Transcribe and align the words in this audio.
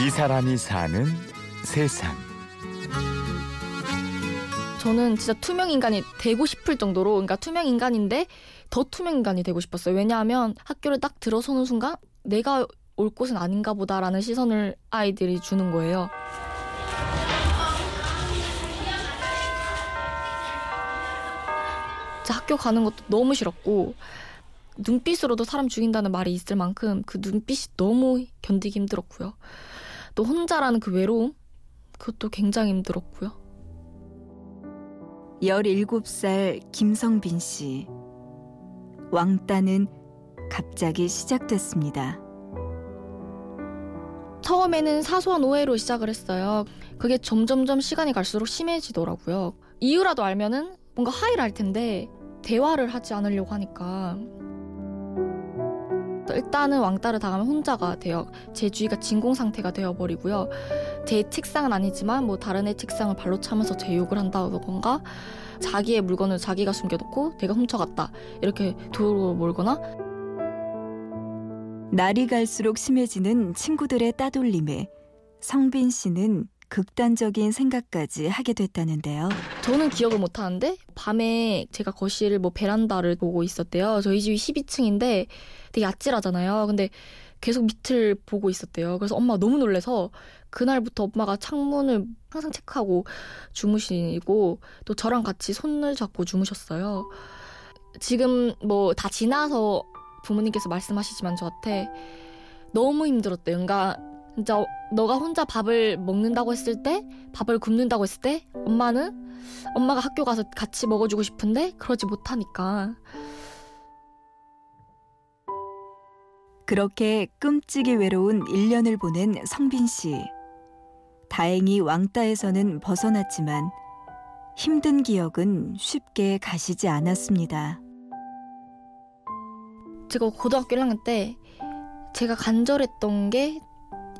이 0.00 0.10
사람이 0.10 0.56
사는 0.56 1.06
세상. 1.64 2.14
저는 4.80 5.16
진짜 5.16 5.32
투명 5.40 5.70
인간이 5.70 6.02
되고 6.20 6.46
싶을 6.46 6.76
정도로 6.76 7.14
그러니까 7.14 7.34
투명 7.34 7.66
인간인데 7.66 8.26
더 8.70 8.84
투명 8.84 9.16
인간이 9.16 9.42
되고 9.42 9.58
싶었어요. 9.58 9.96
왜냐하면 9.96 10.54
학교를 10.64 11.00
딱 11.00 11.18
들어서는 11.18 11.64
순간 11.64 11.96
내가 12.22 12.64
올 12.94 13.10
곳은 13.10 13.36
아닌가 13.36 13.74
보다라는 13.74 14.20
시선을 14.20 14.76
아이들이 14.90 15.40
주는 15.40 15.72
거예요. 15.72 16.08
학교 22.48 22.56
가는 22.56 22.82
것도 22.82 23.04
너무 23.08 23.34
싫었고 23.34 23.94
눈빛으로도 24.78 25.44
사람 25.44 25.68
죽인다는 25.68 26.10
말이 26.10 26.32
있을 26.32 26.56
만큼 26.56 27.02
그 27.04 27.18
눈빛이 27.20 27.76
너무 27.76 28.24
견디기 28.40 28.78
힘들었고요. 28.78 29.34
또 30.18 30.24
혼자라는 30.24 30.80
그 30.80 30.92
외로움 30.92 31.32
그것도 31.96 32.30
굉장히 32.30 32.70
힘들었고요. 32.70 33.30
17살 35.40 36.72
김성빈 36.72 37.38
씨. 37.38 37.86
왕따는 39.12 39.86
갑자기 40.50 41.06
시작됐습니다. 41.06 42.18
처음에는 44.42 45.02
사소한 45.02 45.44
오해로 45.44 45.76
시작을 45.76 46.08
했어요. 46.08 46.64
그게 46.98 47.16
점점점 47.16 47.80
시간이 47.80 48.12
갈수록 48.12 48.46
심해지더라고요. 48.46 49.54
이유라도 49.78 50.24
알면은 50.24 50.74
뭔가 50.96 51.12
하이를 51.12 51.40
할 51.40 51.52
텐데 51.54 52.08
대화를 52.42 52.88
하지 52.88 53.14
않으려고 53.14 53.52
하니까 53.52 54.18
일단은 56.34 56.80
왕따를 56.80 57.18
당하면 57.18 57.46
혼자가 57.46 57.98
돼요. 57.98 58.26
제 58.52 58.68
주위가 58.68 59.00
진공 59.00 59.34
상태가 59.34 59.72
되어버리고요. 59.72 60.48
제 61.06 61.28
책상은 61.30 61.72
아니지만 61.72 62.24
뭐 62.24 62.38
다른 62.38 62.66
애 62.66 62.74
책상을 62.74 63.14
발로 63.16 63.40
차면서 63.40 63.76
제 63.76 63.96
욕을 63.96 64.18
한다던가 64.18 65.02
자기의 65.60 66.02
물건을 66.02 66.38
자기가 66.38 66.72
숨겨놓고 66.72 67.38
내가 67.38 67.52
훔쳐갔다 67.52 68.12
이렇게 68.42 68.76
도로 68.92 69.34
몰거나 69.34 69.80
날이 71.90 72.26
갈수록 72.26 72.78
심해지는 72.78 73.54
친구들의 73.54 74.12
따돌림에 74.16 74.88
성빈 75.40 75.90
씨는 75.90 76.46
극단적인 76.68 77.52
생각까지 77.52 78.26
하게 78.28 78.52
됐다는데요. 78.52 79.28
저는 79.62 79.90
기억을 79.90 80.18
못 80.18 80.38
하는데 80.38 80.76
밤에 80.94 81.66
제가 81.72 81.90
거실 81.90 82.38
뭐 82.38 82.50
베란다를 82.50 83.16
보고 83.16 83.42
있었대요. 83.42 84.00
저희 84.02 84.20
집이 84.20 84.36
12층인데 84.36 85.26
되게 85.72 85.86
아찔하잖아요. 85.86 86.66
근데 86.66 86.90
계속 87.40 87.64
밑을 87.64 88.16
보고 88.26 88.50
있었대요. 88.50 88.98
그래서 88.98 89.14
엄마가 89.14 89.38
너무 89.38 89.58
놀래서 89.58 90.10
그날부터 90.50 91.04
엄마가 91.04 91.36
창문을 91.36 92.04
항상 92.30 92.50
체크하고 92.50 93.04
주무시고 93.52 94.60
또 94.84 94.94
저랑 94.94 95.22
같이 95.22 95.52
손을 95.52 95.94
잡고 95.94 96.24
주무셨어요. 96.24 97.08
지금 98.00 98.52
뭐 98.64 98.92
다 98.94 99.08
지나서 99.08 99.82
부모님께서 100.24 100.68
말씀하시지만 100.68 101.36
저한테 101.36 101.88
너무 102.72 103.06
힘들었대요. 103.06 103.56
그러니까 103.56 103.96
진짜 104.38 104.64
너가 104.92 105.16
혼자 105.16 105.44
밥을 105.44 105.96
먹는다고 105.96 106.52
했을 106.52 106.80
때, 106.84 107.04
밥을 107.32 107.58
굶는다고 107.58 108.04
했을 108.04 108.20
때, 108.20 108.46
엄마는 108.66 109.40
엄마가 109.74 109.98
학교 109.98 110.24
가서 110.24 110.44
같이 110.54 110.86
먹어주고 110.86 111.24
싶은데 111.24 111.72
그러지 111.72 112.06
못하니까. 112.06 112.94
그렇게 116.66 117.26
끔찍이 117.40 117.96
외로운 117.96 118.44
1년을 118.44 119.00
보낸 119.00 119.34
성빈 119.44 119.88
씨. 119.88 120.14
다행히 121.28 121.80
왕따에서는 121.80 122.78
벗어났지만 122.78 123.70
힘든 124.56 125.02
기억은 125.02 125.74
쉽게 125.76 126.38
가시지 126.38 126.86
않았습니다. 126.86 127.80
제가 130.08 130.30
고등학교 130.30 130.76
1학년 130.76 131.02
때 131.02 131.36
제가 132.14 132.36
간절했던 132.36 133.30
게 133.30 133.60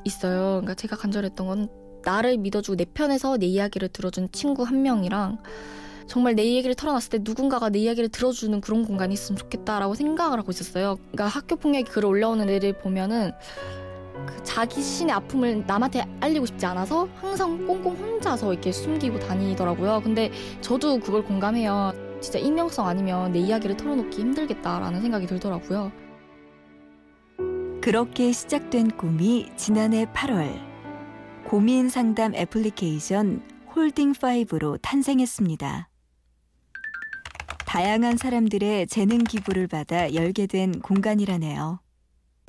있어요. 0.03 0.61
그러니까 0.61 0.75
제가 0.75 0.95
간절했던 0.95 1.47
건 1.47 1.69
나를 2.03 2.37
믿어주고 2.37 2.77
내 2.77 2.85
편에서 2.85 3.37
내 3.37 3.45
이야기를 3.45 3.89
들어준 3.89 4.29
친구 4.31 4.63
한 4.63 4.81
명이랑 4.81 5.39
정말 6.07 6.33
내 6.35 6.43
얘기를 6.43 6.73
털어놨을 6.73 7.09
때 7.09 7.19
누군가가 7.21 7.69
내 7.69 7.79
이야기를 7.79 8.09
들어주는 8.09 8.61
그런 8.61 8.85
공간이 8.85 9.13
있으면 9.13 9.37
좋겠다라고 9.37 9.93
생각을 9.93 10.39
하고 10.39 10.51
있었어요. 10.51 10.95
그러니까 11.11 11.27
학교 11.27 11.55
폭력이 11.55 11.91
글을 11.91 12.09
올라오는 12.09 12.49
애를 12.49 12.73
보면은 12.73 13.31
그 14.25 14.43
자기 14.43 14.81
신의 14.81 15.13
아픔을 15.13 15.65
남한테 15.67 16.05
알리고 16.19 16.45
싶지 16.47 16.65
않아서 16.65 17.07
항상 17.15 17.65
꽁꽁 17.67 17.95
혼자서 17.95 18.51
이렇게 18.53 18.71
숨기고 18.71 19.19
다니더라고요. 19.19 20.01
근데 20.03 20.31
저도 20.61 20.99
그걸 20.99 21.23
공감해요. 21.23 21.93
진짜 22.21 22.39
익명성 22.39 22.87
아니면 22.87 23.31
내 23.31 23.39
이야기를 23.39 23.77
털어놓기 23.77 24.19
힘들겠다라는 24.19 25.01
생각이 25.01 25.27
들더라고요. 25.27 26.08
그렇게 27.81 28.33
시작된 28.33 28.97
꿈이 28.97 29.49
지난해 29.55 30.05
8월 30.07 30.59
고민 31.45 31.87
상담 31.87 32.35
애플리케이션 32.35 33.41
홀딩5로 33.73 34.77
탄생했습니다. 34.81 35.89
다양한 37.65 38.17
사람들의 38.17 38.87
재능 38.87 39.19
기부를 39.19 39.67
받아 39.67 40.13
열게 40.13 40.47
된 40.47 40.81
공간이라네요. 40.81 41.79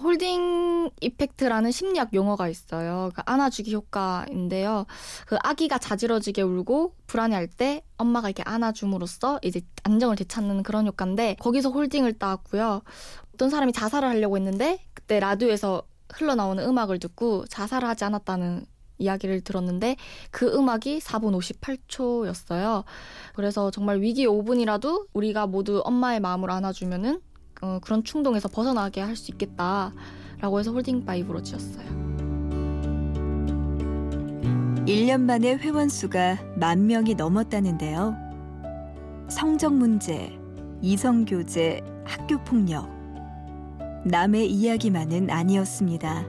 holding 0.03 0.91
effect라는 1.01 1.71
심리학 1.71 2.13
용어가 2.13 2.49
있어요. 2.49 3.11
그 3.15 3.23
안아주기 3.25 3.73
효과인데요. 3.73 4.87
그 5.27 5.37
아기가 5.45 5.79
자지러지게 5.79 6.43
울고 6.43 6.97
불안해할 7.07 7.47
때 7.47 7.85
엄마가 7.99 8.29
이렇게 8.31 8.43
안아줌으로써 8.45 9.39
이제 9.43 9.61
안정을 9.85 10.17
되찾는 10.17 10.65
그런 10.65 10.87
효과인데 10.89 11.37
거기서 11.39 11.71
holding을 11.71 12.15
따왔고요. 12.15 12.83
어떤 13.35 13.51
사람이 13.51 13.73
자살을 13.73 14.09
하려고 14.09 14.37
했는데 14.37 14.85
그때 15.11 15.19
라디오에서 15.19 15.83
흘러나오는 16.09 16.65
음악을 16.65 17.01
듣고 17.01 17.45
자살을 17.47 17.89
하지 17.89 18.05
않았다는 18.05 18.65
이야기를 18.99 19.41
들었는데 19.41 19.97
그 20.31 20.47
음악이 20.55 21.01
4분 21.01 21.37
58초였어요. 21.37 22.85
그래서 23.35 23.73
정말 23.73 24.01
위기 24.01 24.25
5분이라도 24.29 25.09
우리가 25.13 25.49
모두 25.49 25.83
엄마의 25.85 26.21
마음을 26.21 26.49
안아주면은 26.53 27.21
어, 27.61 27.81
그런 27.83 28.05
충동에서 28.05 28.49
벗어나게 28.49 29.01
할 29.01 29.17
수 29.17 29.33
있겠다라고 29.33 30.61
해서 30.61 30.71
홀딩파이브로 30.71 31.43
지었어요. 31.43 31.87
1년 34.87 35.23
만에 35.23 35.57
회원 35.57 35.89
수가 35.89 36.39
만 36.55 36.87
명이 36.87 37.17
넘었다는데요. 37.17 38.15
성적 39.29 39.75
문제, 39.75 40.39
이성 40.81 41.25
교제, 41.25 41.81
학교 42.05 42.39
폭력. 42.45 43.00
남의 44.05 44.51
이야기만은 44.51 45.31
아니었습니다. 45.31 46.25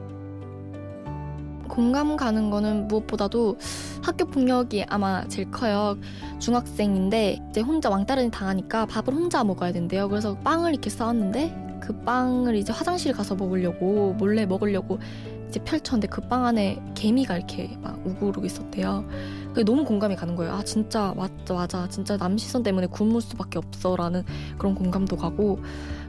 공감 1.69 2.17
가는 2.17 2.49
거는 2.49 2.89
무엇보다도 2.89 3.57
학교 4.03 4.25
폭력이 4.25 4.83
아마 4.89 5.25
제일 5.29 5.49
커요. 5.51 5.97
중학생인데 6.39 7.39
이제 7.49 7.61
혼자 7.61 7.89
왕따를 7.89 8.29
당하니까 8.29 8.85
밥을 8.87 9.13
혼자 9.13 9.43
먹어야 9.45 9.71
된대요. 9.71 10.09
그래서 10.09 10.37
빵을 10.39 10.73
이렇게 10.73 10.89
싸웠는데 10.89 11.79
그 11.81 11.93
빵을 12.01 12.55
이제 12.55 12.73
화장실 12.73 13.13
가서 13.13 13.35
먹으려고 13.35 14.13
몰래 14.17 14.45
먹으려고 14.45 14.99
이제 15.51 15.61
펼쳤는데 15.65 16.07
그빵 16.07 16.45
안에 16.45 16.81
개미가 16.95 17.35
이렇게 17.35 17.77
막 17.81 17.99
우구르고 18.05 18.45
있었대요. 18.45 19.05
그게 19.49 19.63
너무 19.65 19.83
공감이 19.83 20.15
가는 20.15 20.37
거예요. 20.37 20.53
아 20.53 20.63
진짜 20.63 21.13
맞아 21.17 21.53
맞아 21.53 21.89
진짜 21.89 22.15
남 22.15 22.37
시선 22.37 22.63
때문에 22.63 22.87
굶을 22.87 23.19
수밖에 23.19 23.59
없어라는 23.59 24.23
그런 24.57 24.73
공감도 24.73 25.17
가고 25.17 25.59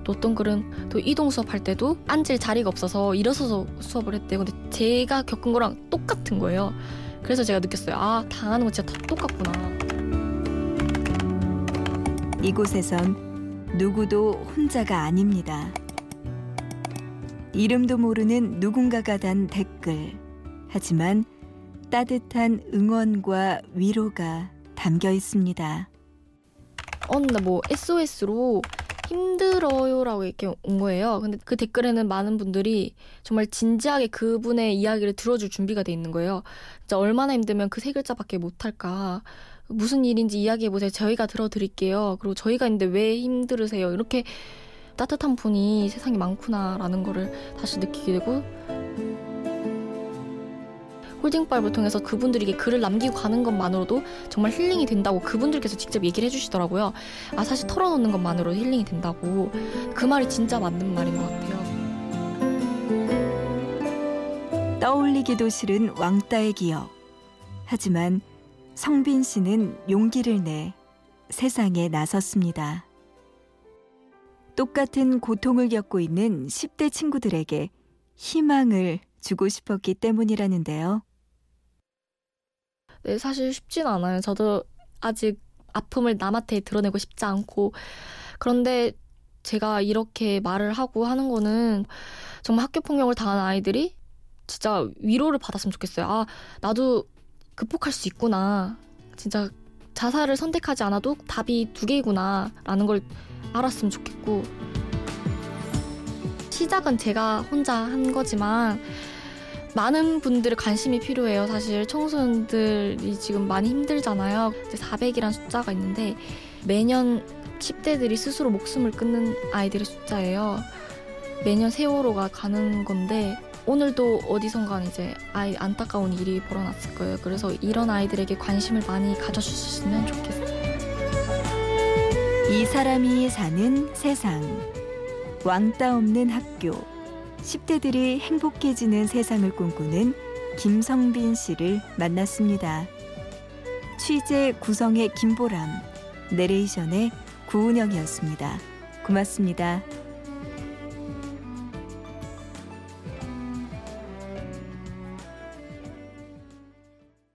또 0.05 0.13
어떤 0.13 0.37
글은 0.37 0.89
또 0.91 1.01
이동 1.01 1.29
수업할 1.31 1.59
때도 1.65 1.97
앉을 2.07 2.39
자리가 2.39 2.69
없어서 2.69 3.17
일어서서 3.17 3.67
수업을 3.81 4.15
했대요. 4.15 4.45
근데 4.45 4.53
제가 4.71 5.23
겪은 5.23 5.53
거랑 5.53 5.91
똑같은 5.91 6.39
거예요. 6.39 6.73
그래서 7.25 7.43
제가 7.43 7.59
느꼈어요. 7.59 7.97
아 7.97 8.25
당하는 8.29 8.65
거 8.65 8.71
진짜 8.71 8.93
다 8.93 9.07
똑같구나. 9.09 9.53
이곳에선 12.45 13.67
누구도 13.77 14.33
혼자가 14.57 15.03
아닙니다. 15.03 15.69
이름도 17.55 17.99
모르는 17.99 18.61
누군가가 18.61 19.19
단 19.19 19.47
댓글. 19.47 20.19
하지만 20.69 21.25
따뜻한 21.91 22.63
응원과 22.73 23.61
위로가 23.75 24.51
담겨 24.75 25.11
있습니다. 25.11 25.89
어느 27.09 27.27
날뭐 27.27 27.61
SOS로 27.71 28.63
힘들어요라고 29.09 30.25
이렇게 30.25 30.47
온 30.63 30.79
거예요. 30.79 31.21
근데 31.21 31.37
그 31.45 31.57
댓글에는 31.57 32.09
많은 32.09 32.39
분들이 32.39 32.95
정말 33.23 33.47
진지하게 33.49 34.07
그분의 34.07 34.75
이야기를 34.79 35.13
들어줄 35.13 35.51
준비가 35.51 35.83
돼 35.83 35.93
있는 35.93 36.11
거예요. 36.11 36.43
진짜 36.81 36.97
얼마나 36.99 37.35
힘들면 37.35 37.69
그 37.69 37.83
세 37.83 37.93
글자밖에 37.93 38.39
못할까. 38.39 39.23
무슨 39.69 40.05
일인지 40.07 40.41
이야기해보세요. 40.41 40.89
저희가 40.91 41.27
들어드릴게요. 41.27 42.17
그리고 42.21 42.33
저희가 42.35 42.67
있는데 42.69 42.87
왜 42.87 43.19
힘들으세요? 43.19 43.93
이렇게 43.93 44.25
따뜻한 44.97 45.37
분이 45.37 45.89
세상에 45.89 46.17
많구나라는 46.19 47.03
거를 47.03 47.33
다시 47.59 47.79
느끼게 47.79 48.19
되고 48.19 48.43
홀딩파이브를 51.23 51.73
통해서 51.73 52.01
그분들에게 52.01 52.57
글을 52.57 52.81
남기고 52.81 53.15
가는 53.15 53.43
것만으로도 53.43 54.03
정말 54.29 54.51
힐링이 54.53 54.87
된다고 54.87 55.21
그분들께서 55.21 55.77
직접 55.77 56.05
얘기를 56.05 56.27
해주시더라고요. 56.27 56.93
아 57.37 57.45
사실 57.45 57.69
털어놓는 57.69 58.11
것만으로도 58.11 58.57
힐링이 58.57 58.85
된다고 58.85 59.53
그 59.95 60.05
말이 60.05 60.29
진짜 60.29 60.59
맞는 60.59 60.95
말인 60.95 61.17
것 61.17 61.23
같아요. 61.23 61.63
떠올리기도 64.81 65.49
싫은 65.49 65.91
왕따의 65.97 66.55
기억. 66.55 66.91
하지만 67.67 68.21
성빈 68.75 69.23
씨는 69.23 69.79
용기를 69.89 70.43
내 70.43 70.75
세상에 71.31 71.89
나섰습니다. 71.89 72.85
똑같은 74.57 75.21
고통을 75.21 75.69
겪고 75.69 76.01
있는 76.01 76.47
10대 76.47 76.93
친구들에게 76.93 77.71
희망을 78.17 79.01
주고 79.21 79.49
싶었기 79.49 79.95
때문이라는데요. 79.95 81.03
네, 83.05 83.19
사실 83.19 83.53
쉽진 83.53 83.87
않아요. 83.87 84.21
저도 84.21 84.63
아직 85.01 85.41
아픔을 85.73 86.17
남한테 86.19 86.61
드러내고 86.61 86.99
싶지 86.99 87.25
않고 87.25 87.73
그런데 88.39 88.93
제가 89.43 89.81
이렇게 89.81 90.41
말을 90.41 90.73
하고 90.73 91.05
하는 91.05 91.29
거는 91.29 91.85
정말 92.43 92.65
학교 92.65 92.81
폭력을 92.81 93.13
당한 93.15 93.39
아이들이 93.39 93.97
진짜 94.47 94.89
위로를 95.01 95.39
받았으면 95.39 95.73
좋겠어요. 95.73 96.07
아, 96.07 96.27
나도 96.61 97.05
극복할 97.55 97.93
수 97.93 98.09
있구나. 98.09 98.77
진짜 99.17 99.49
자살을 99.95 100.37
선택하지 100.37 100.83
않아도 100.85 101.17
답이 101.27 101.71
두 101.75 101.87
개이구나. 101.87 102.51
라는 102.65 102.87
걸 102.87 103.01
알았으면 103.53 103.91
좋겠고. 103.91 104.43
시작은 106.51 106.99
제가 106.99 107.43
혼자 107.43 107.75
한 107.75 108.13
거지만 108.13 108.81
많은 109.75 110.21
분들의 110.21 110.57
관심이 110.57 111.01
필요해요. 111.01 111.47
사실 111.47 111.87
청소년들이 111.87 113.19
지금 113.19 113.49
많이 113.49 113.71
힘들잖아요. 113.71 114.53
이제 114.67 114.77
400이란 114.77 115.33
숫자가 115.33 115.73
있는데 115.73 116.17
매년 116.65 117.25
10대들이 117.59 118.17
스스로 118.17 118.51
목숨을 118.51 118.91
끊는 118.91 119.35
아이들의 119.53 119.87
숫자예요. 119.87 120.59
매년 121.45 121.71
세월호가 121.71 122.29
가는 122.29 122.85
건데 122.85 123.37
오늘도 123.65 124.23
어디선가 124.29 124.83
이제 124.83 125.15
아이 125.33 125.57
안타까운 125.57 126.13
일이 126.13 126.41
벌어났을 126.41 126.95
거예요. 126.95 127.17
그래서 127.23 127.53
이런 127.61 127.91
아이들에게 127.91 128.37
관심을 128.37 128.83
많이 128.87 129.17
가져주셨으면 129.19 130.07
좋겠어요. 130.07 130.32
이 132.51 132.67
사람이 132.67 133.29
사는 133.31 133.95
세상. 133.95 134.43
왕따 135.45 135.97
없는 135.97 136.29
학교. 136.29 136.73
10대들이 137.39 138.19
행복해지는 138.19 139.07
세상을 139.07 139.49
꿈꾸는 139.55 140.15
김성빈 140.59 141.35
씨를 141.35 141.81
만났습니다. 141.97 142.87
취재 143.99 144.55
구성의 144.61 145.15
김보람, 145.15 145.69
내레이션의 146.33 147.11
구은영이었습니다. 147.47 148.59
고맙습니다. 149.07 149.83